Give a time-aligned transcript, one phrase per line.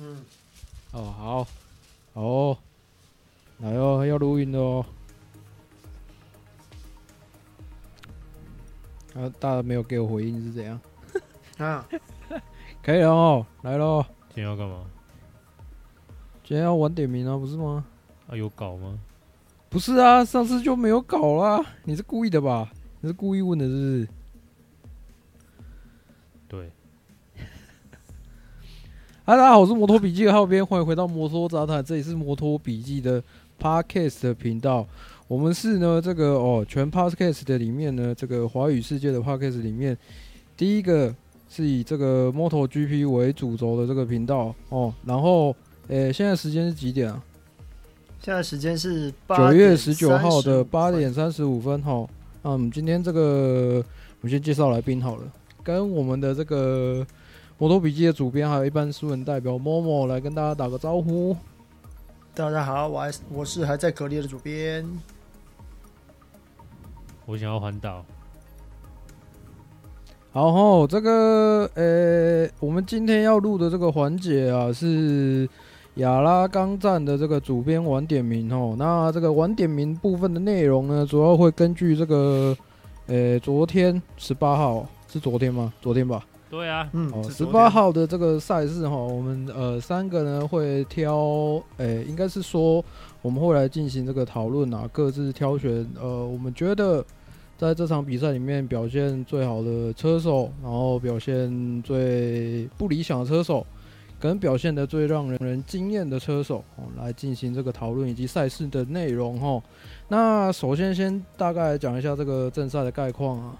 [0.00, 0.16] 嗯，
[0.92, 1.46] 哦，好，
[2.14, 2.58] 好，
[3.58, 4.84] 来哦，要录音哦。
[9.14, 10.80] 啊，大家没有给我回应是怎样？
[11.58, 11.86] 啊，
[12.82, 14.04] 可以了哦，来喽。
[14.34, 14.84] 今天要干嘛？
[16.42, 17.84] 今天要晚点名啊，不是吗？
[18.28, 18.98] 啊，有搞吗？
[19.68, 21.64] 不是啊，上次就没有搞啦。
[21.84, 22.72] 你是故意的吧？
[23.00, 24.08] 你是故意问的，是不是？
[26.48, 26.70] 对。
[29.32, 33.24] 嗨，大家好，我是摩托笔记的浩编，欢迎回到摩托杂谈，这里是摩托笔记的
[33.58, 34.86] Podcast 的频道。
[35.26, 39.96] 我们是呢，这个哦，全 Podcast 的里面呢，这个华语世界的 Podcast 里面，
[40.54, 41.14] 第一个
[41.48, 44.92] 是以这个 MotoGP 为主轴的这个频道哦。
[45.06, 45.56] 然后，
[45.88, 47.24] 诶，现在时间是几点啊？
[48.20, 52.06] 现在时间是九月十九号的八点三十五分哈。
[52.42, 53.82] 那我们今天这个，
[54.20, 55.22] 我们先介绍来宾好了，
[55.62, 57.06] 跟我们的这个
[57.62, 61.36] 摩托笔记的主编，还有一般书人代表 Momo 来跟大家打个招呼。
[62.34, 64.84] 大家好，我还我是还在隔离的主编。
[67.24, 68.04] 我想要环岛。
[70.32, 75.48] 好后，这个呃、欸，我们今天要录的这个环节啊，是
[75.94, 78.74] 亚拉冈站的这个主编晚点名哦。
[78.76, 82.56] 那这个晚点名部分的内容呢，主要会根据这个
[83.06, 85.72] 呃、欸，昨天十八号是昨天吗？
[85.80, 86.26] 昨天吧。
[86.52, 91.16] 对啊，嗯，哦，十八号的这个赛事哈，我们呃三个呢会挑，
[91.78, 92.84] 诶、欸，应该是说
[93.22, 97.02] 我们会来进行这个讨论啊，各自挑选呃，我们觉得
[97.56, 103.66] 在这场比赛里面表现最好的车手，然后表现最不理想的车手，
[104.20, 109.62] 跟表现的最让人人惊艳的车手，哦，来进行这个讨论以及赛事的内容哈。
[110.08, 113.56] 那首先先大概讲一下这个正赛的概况啊。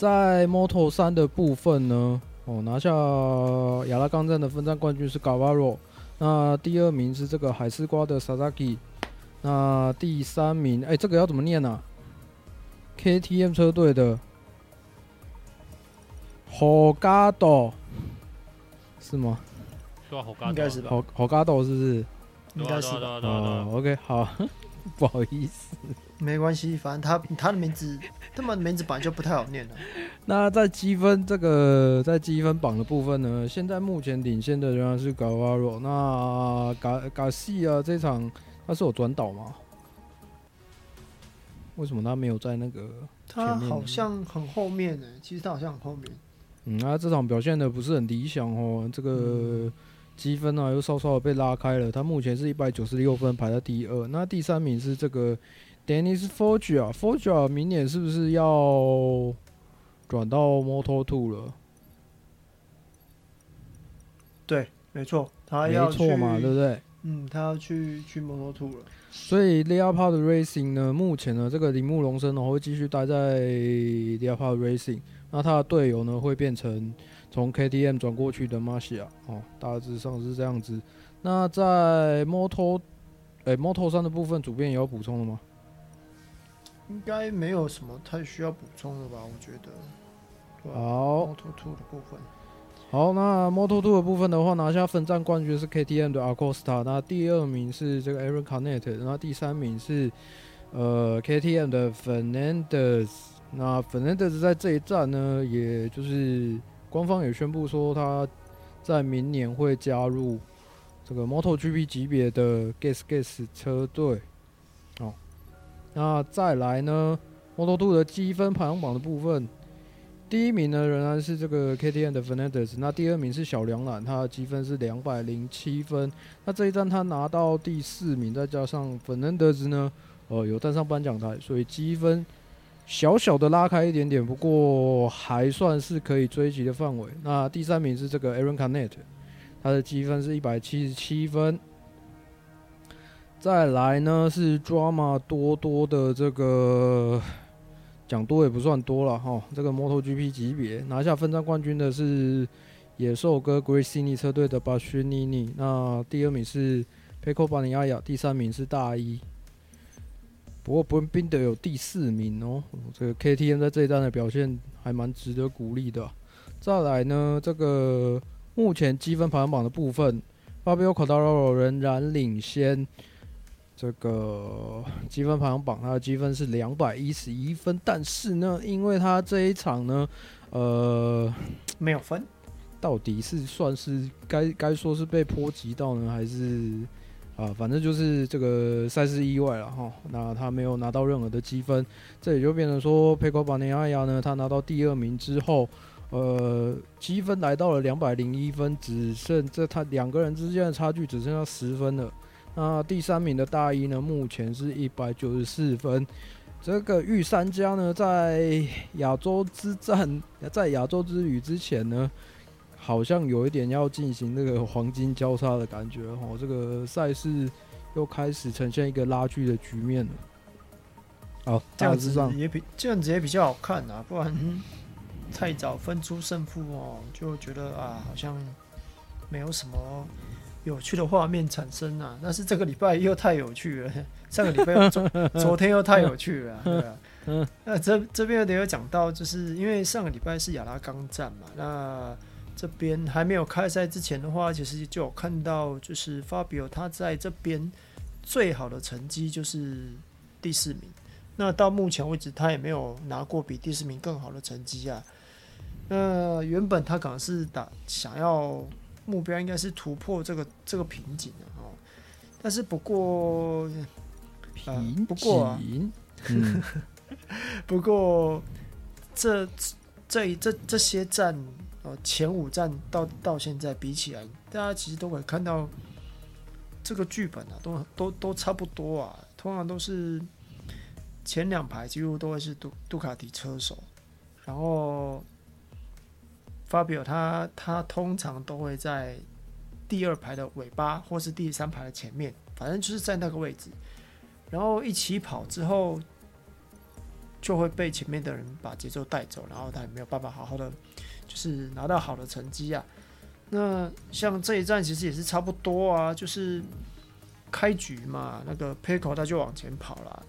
[0.00, 2.88] 在 Moto 三的部分呢，哦，拿下
[3.86, 5.76] 亚拉冈站的分站冠军是 Gavaro，
[6.16, 8.78] 那第二名是这个海丝瓜的 Sasaki，
[9.42, 11.82] 那第三名，哎、欸，这个要怎么念呢、啊
[12.98, 14.18] ？KTM 车队的
[16.50, 17.72] Holgado
[18.98, 19.38] 是吗？
[20.48, 20.90] 应该是吧。
[21.14, 22.06] Holgado 是不是？
[22.54, 23.20] 应该是吧。
[23.22, 24.26] 哦，OK，好，
[24.96, 25.76] 不好意思。
[26.20, 27.98] 没关系，反正他他的名字，
[28.34, 29.74] 他们的名字本来就不太好念了。
[30.26, 35.78] 那在积分这个在积分榜的部分呢，现在目前领先的仍然是 Gavaro。
[35.80, 36.74] 那
[37.10, 38.30] Garcia 这场
[38.66, 39.54] 他是有转导吗？
[41.76, 42.90] 为什么他没有在那个？
[43.26, 45.14] 他好像很后面呢、欸。
[45.22, 46.04] 其实他好像很后面。
[46.66, 48.88] 嗯，他这场表现的不是很理想哦。
[48.92, 49.72] 这个
[50.18, 51.90] 积分啊又稍稍的被拉开了。
[51.90, 54.06] 他目前是一百九十六分，排在第二。
[54.08, 55.34] 那第三名是这个。
[55.90, 59.34] Dennis Foggia，Foggia 明年是不是要
[60.06, 61.52] 转到 Moto Two 了？
[64.46, 66.80] 对，没错，他要去嘛，对不对？
[67.02, 68.84] 嗯，他要去去 Moto2 了。
[69.10, 75.00] 所以 Leopard Racing 呢，目前呢，这个铃木龙生呢会继续待在 Leopard Racing，
[75.32, 76.94] 那他的队友呢会变成
[77.32, 80.80] 从 KTM 转过去的 Marcia 哦，大致上是这样子。
[81.20, 82.80] 那在 Moto，
[83.42, 85.40] 哎，Moto3 的部分，主编也有补充的吗？
[86.90, 89.18] 应该没有什么太需要补充的吧？
[89.22, 90.74] 我觉得。
[90.74, 91.28] 好。
[91.28, 92.18] Moto2 的部分。
[92.90, 100.10] 好，那 Moto2 的部分的话，拿下分站冠军是 KTM 的 Acosta，那第二名是这个 Aaron Canet，那第三名是
[100.72, 103.08] 呃 KTM 的 Fernandez。
[103.52, 106.58] 那 Fernandez 在这一站呢，也就是
[106.88, 108.26] 官方也宣布说他
[108.82, 110.40] 在明年会加入
[111.04, 114.20] 这个 MotoGP 级别的 Gas Gas 车队。
[115.92, 117.18] 那再来呢
[117.56, 119.48] ，Moto2 的积分排行榜的部分，
[120.28, 126.10] 第一名呢仍然是这个 KTM 的 Fernandez，那第二名是小梁缆，他的积分是两百零七分。
[126.44, 129.90] 那这一站他拿到第四名，再加上 Fernandez 呢，
[130.28, 132.24] 呃，有站上颁奖台，所以积分
[132.86, 137.08] 小小的拉开一点点，不过还算是可以追及的范围。
[137.24, 138.92] 那第三名是这个 Aron Canet，
[139.60, 141.58] 他的积分是一百七十七分。
[143.40, 147.18] 再来呢是 drama 多多的这个
[148.06, 152.46] 讲多也不算多了哈，这个 MotoGP 级别拿下分站冠军的是
[152.98, 156.84] 野兽哥 Gresini 车队的 Bastianini，那第二名是
[157.24, 159.18] Pecco Bagnaia，第三名是大一。
[160.62, 162.62] 不过不宾德有第四名哦，
[162.92, 166.06] 这个 KTM 在这一站的表现还蛮值得鼓励的。
[166.60, 168.20] 再来呢，这个
[168.54, 170.20] 目前积分排行榜的部分
[170.62, 172.86] ，Fabio Quartararo 仍然领先。
[173.80, 180.06] 这个积分排行榜，他的积分是两百一十一分，但是呢，因为他这一场呢，
[180.50, 181.34] 呃，
[181.78, 182.22] 没有分，
[182.78, 186.78] 到底是算是该该说是被波及到呢，还是
[187.36, 189.90] 啊，反正就是这个赛事意外了哈。
[190.10, 191.86] 那他没有拿到任何的积分，
[192.20, 195.66] 这也就变成说佩科巴尼亚亚呢，他拿到第二名之后，
[196.10, 202.12] 呃，积分来到了两百零一分，只剩这他两个人之间的差距只剩下十分了。
[202.54, 206.06] 那第三名的大一呢，目前是一百九十四分。
[206.62, 208.62] 这个御三家呢，在
[208.94, 212.10] 亚洲之战， 在亚洲之旅之前呢，
[212.76, 216.36] 好像有一点要进行那个黄金交叉的感觉哦。
[216.38, 217.50] 这个赛事
[217.94, 220.12] 又开始呈现一个拉锯的局面了。
[221.46, 224.60] 好，这样子也比这样子也比较好看啊，不然
[225.32, 228.36] 太早分出胜负哦，就觉得啊，好像
[229.30, 230.06] 没有什么。
[230.64, 232.18] 有趣的画面产生啊！
[232.22, 233.92] 但是这个礼拜又太有趣了，
[234.28, 235.08] 上个礼拜又昨
[235.40, 237.48] 昨天又太有趣了，对啊。
[237.64, 242.14] 那这这边有点有讲到，就是因为上个礼拜是亚拉冈站嘛，那
[242.54, 247.72] 这边还没有开赛之前的话，其实就有看到，就是 Fabio 他在这边
[248.22, 249.88] 最好的成绩就是
[250.42, 250.82] 第四名。
[251.36, 255.02] 那到目前为止，他也没有拿过比第四名更好的成绩啊。
[255.88, 258.62] 那原本他可能是打想要。
[259.10, 261.74] 目标应该是突破这个这个瓶颈的哦，
[262.40, 263.68] 但是不过
[265.08, 265.58] 不过啊，
[266.30, 266.62] 嗯、
[267.66, 268.40] 不过
[269.14, 269.44] 这
[270.08, 271.34] 这这这些站
[271.82, 275.68] 哦，前五站到到现在比起来，大家其实都可以看到
[276.84, 280.22] 这个剧本啊，都都都差不多啊，通常都是
[281.24, 283.76] 前两排几乎都会是杜杜卡迪车手，
[284.44, 285.24] 然后。
[286.70, 289.16] Fabio 他他通常都会在
[289.88, 293.70] 第二排的尾巴，或是第三排的前面，反正就是在那个位置。
[294.50, 296.00] 然后一起跑之后，
[297.40, 300.70] 就会被前面的人把节奏带走，然后他也没有办法好好的
[301.26, 302.84] 就是拿到好的成绩啊。
[303.48, 306.62] 那像这一站其实也是差不多啊，就是
[307.50, 310.22] 开局嘛，那个 Pecco 他就往前跑了，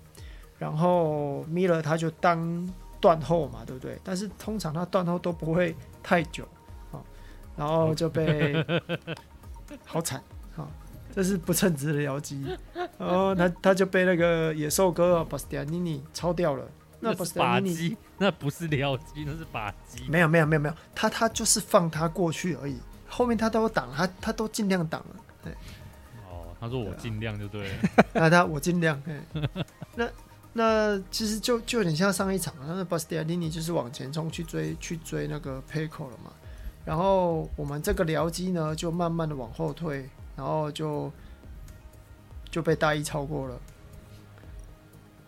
[0.58, 2.68] 然后 Miller 他就当。
[3.02, 4.00] 断后嘛，对不对？
[4.04, 6.48] 但是通常他断后都不会太久，
[6.92, 7.01] 哦，
[7.56, 8.65] 然后就被
[9.86, 10.21] 好惨，
[10.56, 10.69] 好，
[11.13, 12.45] 这是不称职的僚机，
[12.98, 16.68] 然后他他就被那个野兽哥巴斯蒂安尼尼超掉了。
[17.00, 20.03] 那巴斯蒂安尼尼那不是僚机，那是靶机。
[20.07, 22.77] 没有没有没有没有，他他就是放他过去而已，
[23.07, 25.15] 后面他都挡，他他都尽量挡了。
[25.44, 25.54] 对，
[26.30, 27.75] 哦，他说我尽量就对了，
[28.13, 29.01] 那 他我尽量，
[29.95, 30.07] 那。
[30.53, 36.33] 那其实就就有点像上一场，那 b u s t i a n i n i 就是往前冲去追去追那个 Pecco 了嘛，
[36.83, 41.09] 然后我们这个僚机呢就慢慢的往后退，然后就
[42.50, 43.59] 就被大一超过了，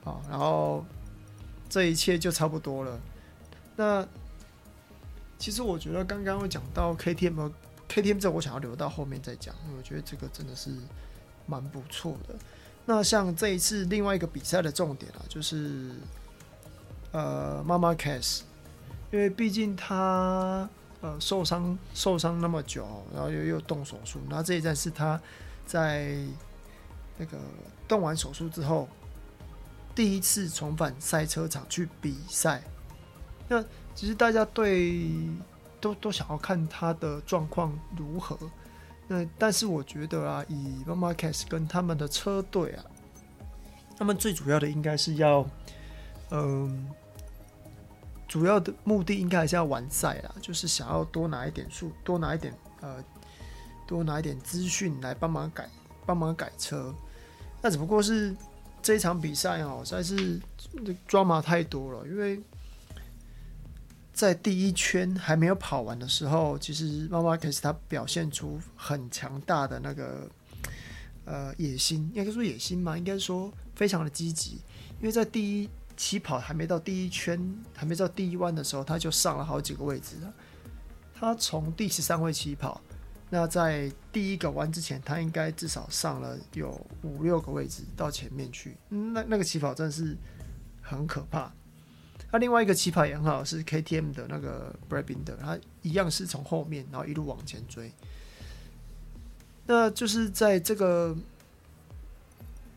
[0.04, 0.84] 好，然后
[1.70, 3.00] 这一切就差不多了。
[3.78, 4.06] 那
[5.40, 10.70] 其实我觉得刚刚我讲到 KTM，KTM 这我想要留到后面再讲，因为我觉得这个真的是
[11.46, 12.36] 蛮不错的。
[12.86, 15.90] 那像这一次另外一个比赛的重点啊，就是
[17.12, 18.42] 呃，Marc Marquez，
[19.10, 20.70] 因为毕竟他
[21.00, 25.20] 呃受伤受伤那么久，然后又又动手术，那这一站是他
[25.66, 26.18] 在
[27.18, 27.38] 那个
[27.88, 28.90] 动完手术之后
[29.96, 32.62] 第一次重返赛车场去比赛。
[33.48, 33.64] 那
[33.96, 35.10] 其实大家对
[35.80, 38.38] 都都想要看他的状况如何。
[39.08, 42.86] 那但是我觉得啊，以 Marquez 跟他们的车队啊，
[43.98, 45.46] 他们最主要的应该是要，
[46.32, 46.88] 嗯，
[48.28, 53.04] 主要的目的应该还是要完赛啦，就是想要多拿一点数，多拿一点呃，
[53.86, 55.70] 多拿一点资讯来帮忙改，
[56.06, 56.94] 帮忙改车。
[57.62, 58.36] 那只不过是
[58.82, 60.40] 这一场比赛哦，实在是
[61.08, 62.42] 抓马太多了，因为。
[64.14, 70.30] 在第一圈还没有跑完的时候，其实妈妈开始他表现出很强大的那个
[71.26, 74.62] 呃野心，应该说野心嘛，应该说非常的积极。
[75.00, 77.40] 因为在第一起跑还没到第一圈，
[77.76, 80.32] 还没到第一弯的时候，他就上了好几个位置了。
[81.16, 82.80] 他从第十三位起跑，
[83.32, 88.78] 那在第一个弯之前，他应该至少上了有五六个位置到前面去。
[88.90, 90.16] 那那个起跑真的是
[90.82, 91.52] 很可怕。
[92.34, 97.92] 那另外一个起跑也很好，是 KTM 的那个 Brad Binder，他一样是从后面，然后一路往前追。
[99.68, 101.16] 那就是在这个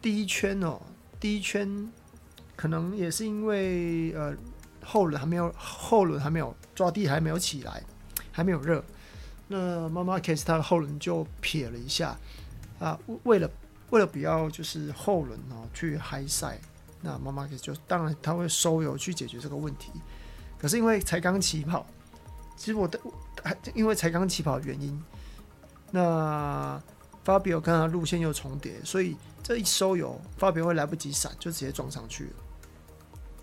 [0.03, 0.79] 第一圈哦，
[1.19, 1.91] 第一圈
[2.55, 4.37] 可能也是因为呃
[4.85, 7.83] 后轮还没有后轮还没有抓地还没有起来，
[8.31, 8.85] 还没有热。
[9.49, 12.15] 那 Marc Marquez 他的后轮就撇了一下
[12.79, 13.51] 啊，为了
[13.89, 16.61] 为了不要就是后轮哦去嗨赛。
[17.03, 19.93] 那 Marc Marquez 就当然他会收油去解决这个问题，
[20.59, 21.87] 可是因为才刚起跑，
[22.57, 22.99] 其实我的
[23.43, 25.03] 还因为才刚起跑的原因，
[25.93, 26.83] 那
[27.25, 32.31] Fabio 跟他路线又重叠，所以这一收油，Fabio 会来不及闪，就直接撞上去了。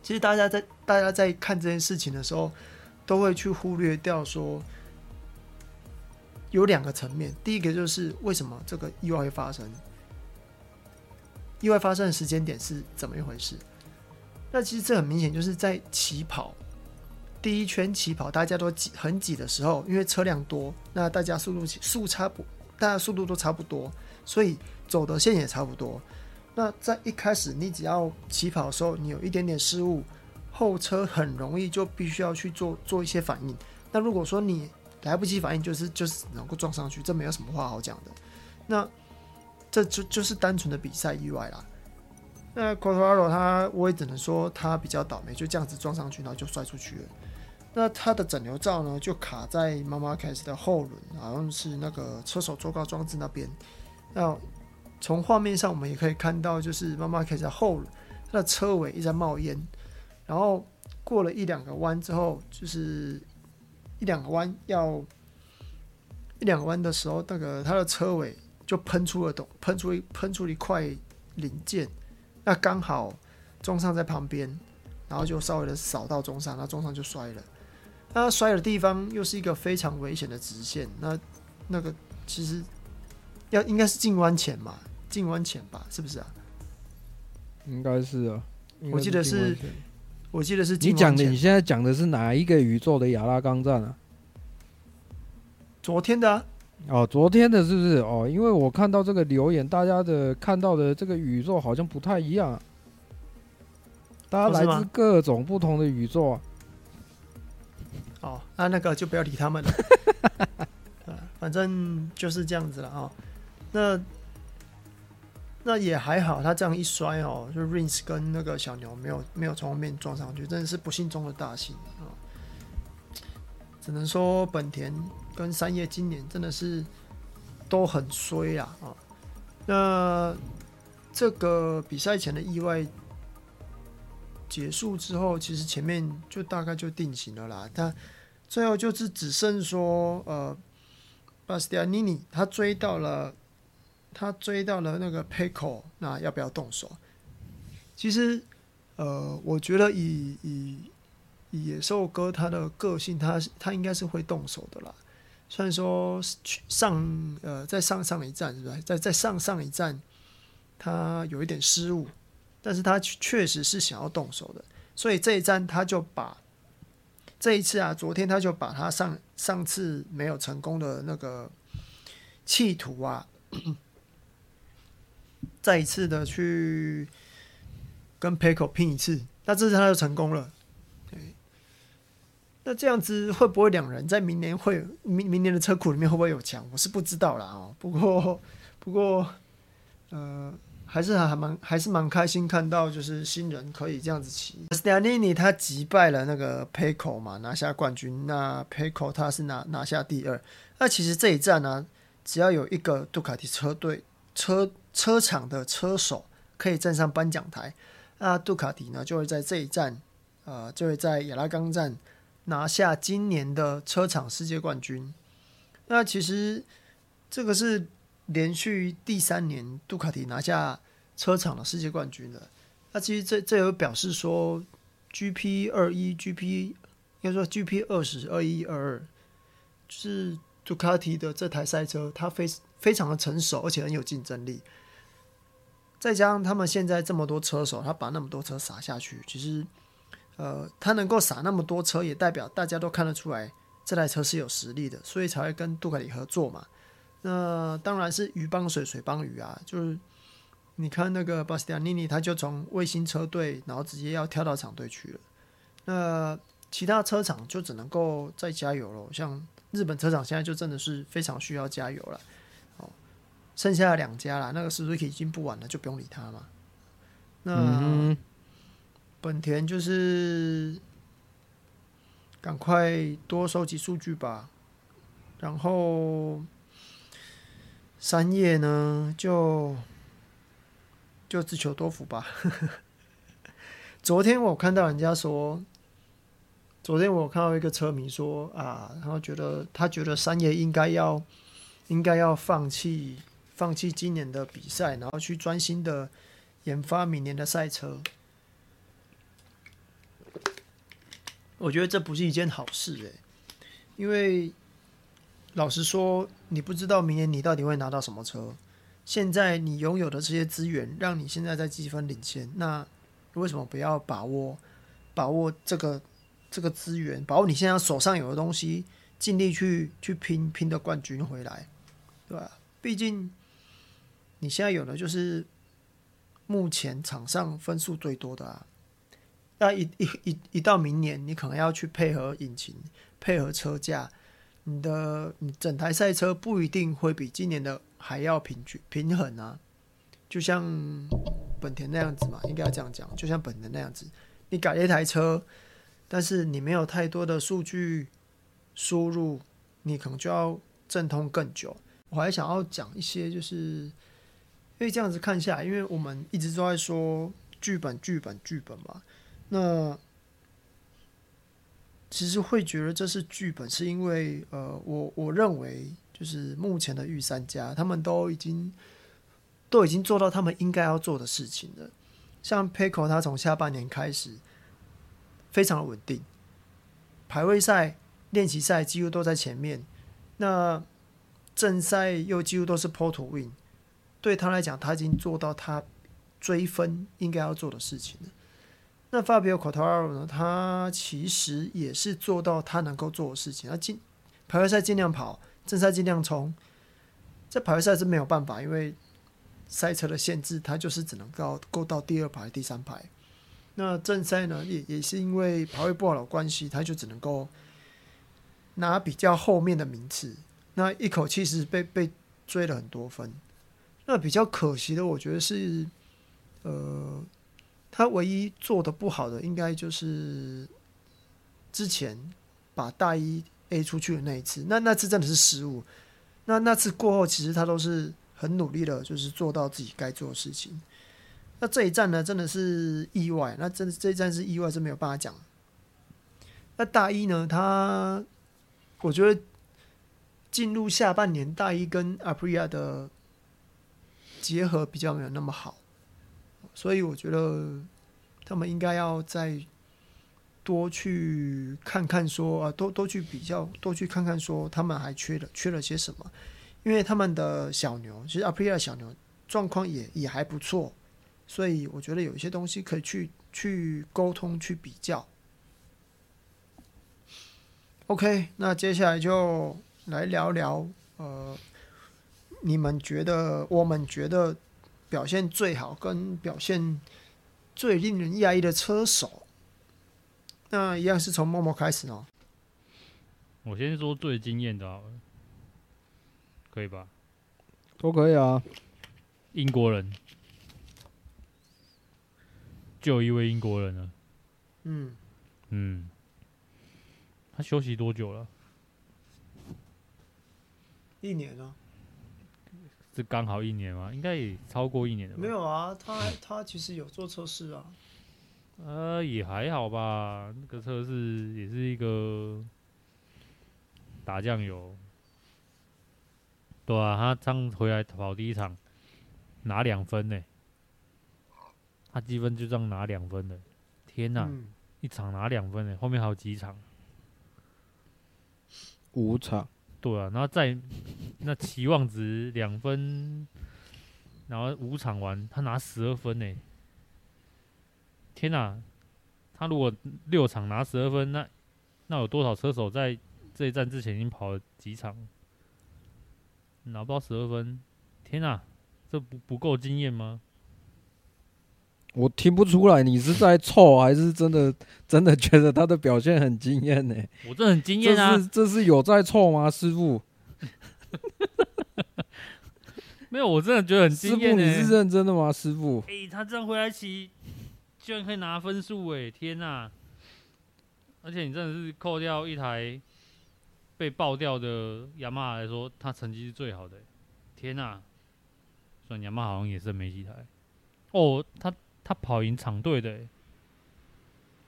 [0.02, 2.52] 其实大家在大家在看这件事情的时候，
[3.06, 4.62] 都会去忽略掉说，
[6.52, 7.34] 有两个层面。
[7.44, 9.70] 第一个就是为什么这个意外会发生？
[11.64, 13.56] 意外发生的时间点是怎么一回事？
[14.52, 16.54] 那其实这很明显就是在起跑
[17.42, 22.46] 第一圈起跑，大家都挤很挤的时候，因为车辆多，那大家速度速差不，
[22.78, 23.90] 大家速度都差不多，
[24.26, 24.58] 所以
[24.90, 26.02] 走的线也差不多。
[26.54, 30.04] 那在一开始，你只要起跑的时候，你有一点点失误，
[30.52, 33.56] 后车很容易就必须要去做做一些反应。
[33.90, 34.70] 那如果说你
[35.04, 38.12] 来不及反应，就是就是能够撞上去，这没有什么话好讲的。
[38.68, 38.88] 那
[39.74, 41.66] 这就就是单纯的比赛意外啦。
[42.54, 47.02] 那 Quartaro 他，我也只能说他比较倒霉，就这样子撞上去，然后就摔出去了。
[47.74, 53.50] 那他的整流罩呢，就卡在 Marquez 的后轮，好像是那个车手坐高装置那边。
[54.14, 54.38] 那
[55.02, 57.82] 从画面上，我们也可以看到，就是妈妈开始在后，
[58.32, 59.60] 它的车尾一直在冒烟，
[60.28, 60.64] 然后
[61.04, 63.20] 过了一两个弯之后，就是
[63.98, 65.04] 一两个弯要
[66.40, 70.90] 一两个弯的时候，那个它的车尾就喷出了东，喷出一喷出一块
[71.36, 71.88] 零件，
[72.44, 73.14] 那刚好
[73.62, 74.48] 中上在旁边，
[75.10, 77.44] 然后就稍微的扫到中上，那中上就摔了。
[78.14, 81.20] 那摔的地方又是一个非常危险的直线，那
[81.68, 81.94] 那个
[82.28, 82.64] 其实
[83.50, 84.76] 要应该是进弯前嘛。
[85.10, 86.26] 进弯前吧，是不是啊？
[87.68, 88.42] 应该是啊，
[88.92, 89.56] 我记得是，
[90.32, 90.76] 我记得是。
[90.78, 93.96] 你讲的，你现在讲的是哪一个宇宙的亚拉冈站啊？
[95.84, 96.46] 昨天的啊。
[96.90, 97.98] 哦，昨天的是不是？
[97.98, 102.62] 哦，因为我看到这个留言，大家的看到的这个宇宙好像不太一样啊。
[104.30, 106.42] 大家来自各种不同的宇宙啊。
[108.22, 109.72] 哦，那那个就不要理他们了。
[111.40, 113.12] 反正就是这样子了啊。
[113.72, 114.00] 那。
[115.66, 122.12] 那也还好，他这样一摔哦，就 Rins 跟那个小牛没有没有从后面撞上去，真的是不幸中的大幸啊！
[123.80, 124.94] 只能说本田
[125.36, 126.86] 跟三叶今年真的是
[127.70, 128.78] 都很衰啊！
[128.82, 128.96] 啊，
[129.66, 130.36] 那
[131.12, 132.86] 这个比赛前的意外
[134.50, 137.70] 结束之后，其实前面就大概就定型了啦。
[137.74, 137.94] 他
[138.48, 140.58] 最后就是只剩说，呃，
[141.46, 143.34] 巴斯蒂亚尼尼他追到了。
[144.16, 146.88] 他追到了那个 p e c o 那要不要动手？
[147.96, 148.44] 其实，
[148.96, 150.78] 呃，我觉得以以
[151.50, 154.94] 以野兽哥他的个性，他他应该是会动手的啦。
[155.56, 156.20] 虽然说
[156.68, 160.02] 上呃在上上一站是不是在在上上一站
[160.80, 162.08] 他有一点失误，
[162.60, 164.66] 但是他确实是想要动手的。
[164.96, 166.36] 所以这一站他就把
[167.40, 171.52] 这一次啊，昨天他就把他上上次没有成功的那个
[172.48, 173.28] 企图啊。
[175.62, 177.08] 再一次的去
[178.18, 180.52] 跟 Pecco 拼一次，那这次他就成功了。
[182.64, 186.66] 那这样子会不会两人在明年会明明年的车库里面会不会有墙？
[186.72, 187.76] 我是不知道啦哦。
[187.80, 188.40] 不过
[188.80, 189.28] 不过，
[190.10, 190.54] 呃，
[190.86, 194.66] 还是还蛮还是蛮开心看到就是新人可以这样子骑。
[194.70, 198.26] Bastianini 他击败了那个 p e c o 嘛，拿下冠军。
[198.26, 200.42] 那 Pecco 他是拿拿下第二。
[200.80, 201.86] 那其实这一站呢、
[202.24, 204.04] 只要有一个杜卡迪车队
[204.36, 204.72] 车。
[204.96, 206.24] 车厂的车手
[206.56, 207.74] 可以站上颁奖台，
[208.20, 210.00] 那杜卡迪呢就会在这一站，
[210.46, 211.98] 呃，就会在亚拉冈站
[212.46, 215.14] 拿下今年的车厂世界冠军。
[215.88, 216.64] 那其实
[217.30, 217.88] 这个是
[218.26, 220.80] 连续第三年杜卡迪拿下
[221.16, 222.50] 车厂的世界冠军的。
[222.92, 224.64] 那其实这这有表示说
[225.12, 226.76] ，GP 二一、GP
[227.22, 229.08] 应该说 GP 二十二一二二，
[229.90, 232.46] 是杜卡迪的这台赛车，它非
[232.78, 234.62] 非常的成熟，而且很有竞争力。
[236.00, 239.66] 再加上他们现在这么多车手，他把那么多车撒下去，其实，
[240.38, 243.52] 呃，他能够撒那么多车，也代表大家都看得出来
[243.86, 246.66] 这台车是有实力的，所以才会跟杜卡迪合作嘛。
[247.22, 249.60] 那当然是鱼帮水，水帮鱼啊。
[249.66, 249.98] 就是
[250.76, 255.20] 你看那个巴斯蒂亚尼尼，他就从卫星车队，然后直接要跳到厂队去了。
[255.86, 256.40] 那
[256.72, 262.20] 其他车厂就只能够再加油了，像日本车厂现在就真的是非常需要加油了。
[262.78, 262.90] 哦
[263.56, 266.48] 剩下两家啦，那个 Suzuki 已经不玩了，就不用理他嘛。
[267.44, 268.18] 那
[269.24, 270.76] 本田就是
[272.42, 274.50] 赶快多收集数据吧，
[275.40, 276.44] 然后
[277.98, 279.78] 三叶呢就
[281.30, 282.28] 就自求多福吧。
[284.04, 285.64] 昨天我看到人家说，
[286.84, 291.24] 昨天我看到一个车迷说啊，然后觉得他觉得三叶应该要
[291.88, 293.20] 应该要放弃
[293.56, 296.10] 放弃今年的比赛，然后去专心的
[296.66, 298.02] 研发明年的赛车。
[301.64, 303.14] 我觉得这不是一件好事诶，
[303.96, 304.52] 因为
[305.54, 308.54] 老实说，你不知道明年你到底会拿到什么车。
[309.06, 312.86] 现在你拥有的这些资源，让你现在在积分领先，那
[313.36, 314.58] 为什么不要把握
[315.14, 316.02] 把握这个
[316.52, 318.84] 这个资源，把握你现在手上有的东西，
[319.18, 321.70] 尽力去去拼拼的冠军回来，
[322.28, 322.52] 对吧？
[322.82, 323.32] 毕竟
[324.40, 325.46] 你现在有的就是
[326.46, 328.66] 目前场上分数最多的啊。
[329.64, 332.76] 那一一一一到明年，你可能要去配合引擎、
[333.18, 334.12] 配合车架，
[334.66, 339.58] 你的你整台赛车不一定会比今年的还要平均平衡啊。
[340.30, 340.62] 就像
[341.62, 344.06] 本田那样子嘛，应该要这样讲，就像本田那样子，
[344.50, 345.46] 你改了一台车，
[346.10, 348.10] 但是你没有太多的数据
[348.76, 349.40] 输入，
[349.84, 351.78] 你可能就要阵痛更久。
[352.10, 353.94] 我还想要讲一些，就是因
[354.80, 359.02] 为这样子看下来，因为我们一直都在说剧本、剧本、剧本嘛。
[359.54, 359.96] 那
[362.10, 368.74] 其实会觉得这是剧本，是因为呃，我我认为就是目前的御三家，他们都已经
[369.70, 371.92] 都已经做到他们应该要做的事情了。
[372.42, 374.40] 像 p e c o 他从下半年开始
[375.52, 376.24] 非常稳定，
[377.30, 377.96] 排位赛、
[378.32, 379.86] 练习赛几乎都在前面，
[380.38, 380.84] 那
[381.54, 383.52] 正赛又几乎都是 Pole to Win，
[384.20, 385.84] 对他来讲，他已经做到他
[386.42, 388.30] 追分应该要做的事情了。
[389.16, 390.26] 那 Fabio Quartararo 呢？
[390.28, 393.70] 他其实也是做到他能够做的事情。
[393.70, 394.02] 他尽
[394.48, 396.52] 排位赛尽量跑，正赛尽量冲。
[397.48, 398.96] 在排位赛是没有办法，因为
[399.68, 403.06] 赛车的限制，他就是只能够够到第二排、第三排。
[403.76, 407.48] 那正赛呢，也也是因为排位不好的关系，他就只能够
[408.74, 410.36] 拿比较后面的名次。
[410.74, 412.10] 那一口气是被被
[412.48, 413.32] 追了很多分。
[414.08, 415.86] 那比较可惜的，我觉得是
[416.64, 417.24] 呃。
[417.96, 420.68] 他唯一做的不好的，应该就是
[421.72, 422.18] 之前
[422.74, 424.66] 把大一 A 出去的那一次。
[424.68, 425.84] 那那次真的是失误。
[426.46, 430.82] 那那次过后，其实他都是很努力的，就是做到自己该做的事情。
[431.60, 433.56] 那这一站呢，真的是意外。
[433.60, 435.32] 那真的这一站是意外，是没有办法讲。
[436.78, 438.24] 那大一呢，他
[439.02, 439.40] 我觉得
[440.50, 443.08] 进入下半年，大一跟 Aprilia 的
[444.42, 445.78] 结合比较没有那么好。
[446.76, 447.80] 所以我觉得
[448.46, 449.60] 他们应该要再
[450.64, 456.32] 多去看看，说啊，多多去比较，多去看看，说他们还缺了缺了些什么。
[456.84, 459.14] 因为他们的小牛，其实 UPR 小牛
[459.48, 460.92] 状况也也还不错，
[461.48, 465.26] 所以我觉得有一些东西可以去去沟通去比较。
[468.08, 470.86] OK，那接下来就来聊聊，
[471.18, 471.58] 呃，
[472.62, 474.56] 你们觉得，我们觉得。
[475.14, 477.00] 表现最好跟表现
[477.76, 479.46] 最令人讶异的车手，
[480.72, 482.26] 那一样是从默默开始哦。
[483.62, 485.12] 我先说最惊艳的好了，
[486.72, 487.08] 可以吧？
[488.00, 488.64] 都可以啊。
[489.52, 490.12] 英国人，
[493.00, 494.10] 就一位英国人了。
[494.82, 495.16] 嗯
[495.70, 496.10] 嗯，
[497.56, 498.48] 他休息多久了？
[501.22, 501.76] 一年了。
[503.16, 504.12] 是刚好一年吗？
[504.14, 505.38] 应该也超过一年了。
[505.38, 507.86] 没有啊，他他其实有做测试啊。
[508.84, 510.52] 呃，也还好吧。
[510.60, 512.66] 那个测试也是一个
[514.26, 514.98] 打酱油。
[516.86, 518.76] 对啊，他刚回来跑第一场
[519.62, 520.44] 拿两分呢。
[522.12, 523.60] 他积分就这样拿两分的。
[524.08, 524.68] 天哪，嗯、
[525.02, 526.76] 一场拿两分呢，后面还有几场？
[529.14, 529.68] 五场。
[530.04, 530.78] 对啊，然后再
[531.40, 533.48] 那期望值两分，
[534.50, 536.56] 然后五场完他拿十二分呢！
[538.36, 538.78] 天哪，
[539.54, 539.90] 他如果
[540.26, 541.48] 六场拿十二分，那
[542.08, 543.18] 那有多少车手在
[543.56, 545.16] 这一站之前已经跑了几场，
[546.84, 547.82] 拿不到十二分？
[548.26, 548.62] 天哪，
[549.10, 550.42] 这不不够惊艳吗？
[552.14, 554.74] 我听不出来你是在臭还是真的
[555.08, 557.16] 真的觉得他的表现很惊艳呢？
[557.48, 558.38] 我这很惊艳啊！
[558.38, 560.22] 这是这是有在臭吗，师傅？
[563.30, 564.52] 没有，我真的觉得很惊艳。
[564.52, 566.04] 师傅，你是认真的吗，师傅？
[566.08, 567.32] 哎、欸，他这样回来骑，
[568.00, 569.32] 居然可以拿分数哎！
[569.32, 569.90] 天哪！
[571.24, 573.02] 而且你真的是扣掉一台
[573.98, 576.98] 被爆掉的雅马哈来说，他成绩是最好的。
[577.56, 578.00] 天哪！
[579.08, 580.32] 算雅马好像也是没几台。
[581.12, 581.74] 哦，他。
[582.04, 583.20] 他跑赢场队的，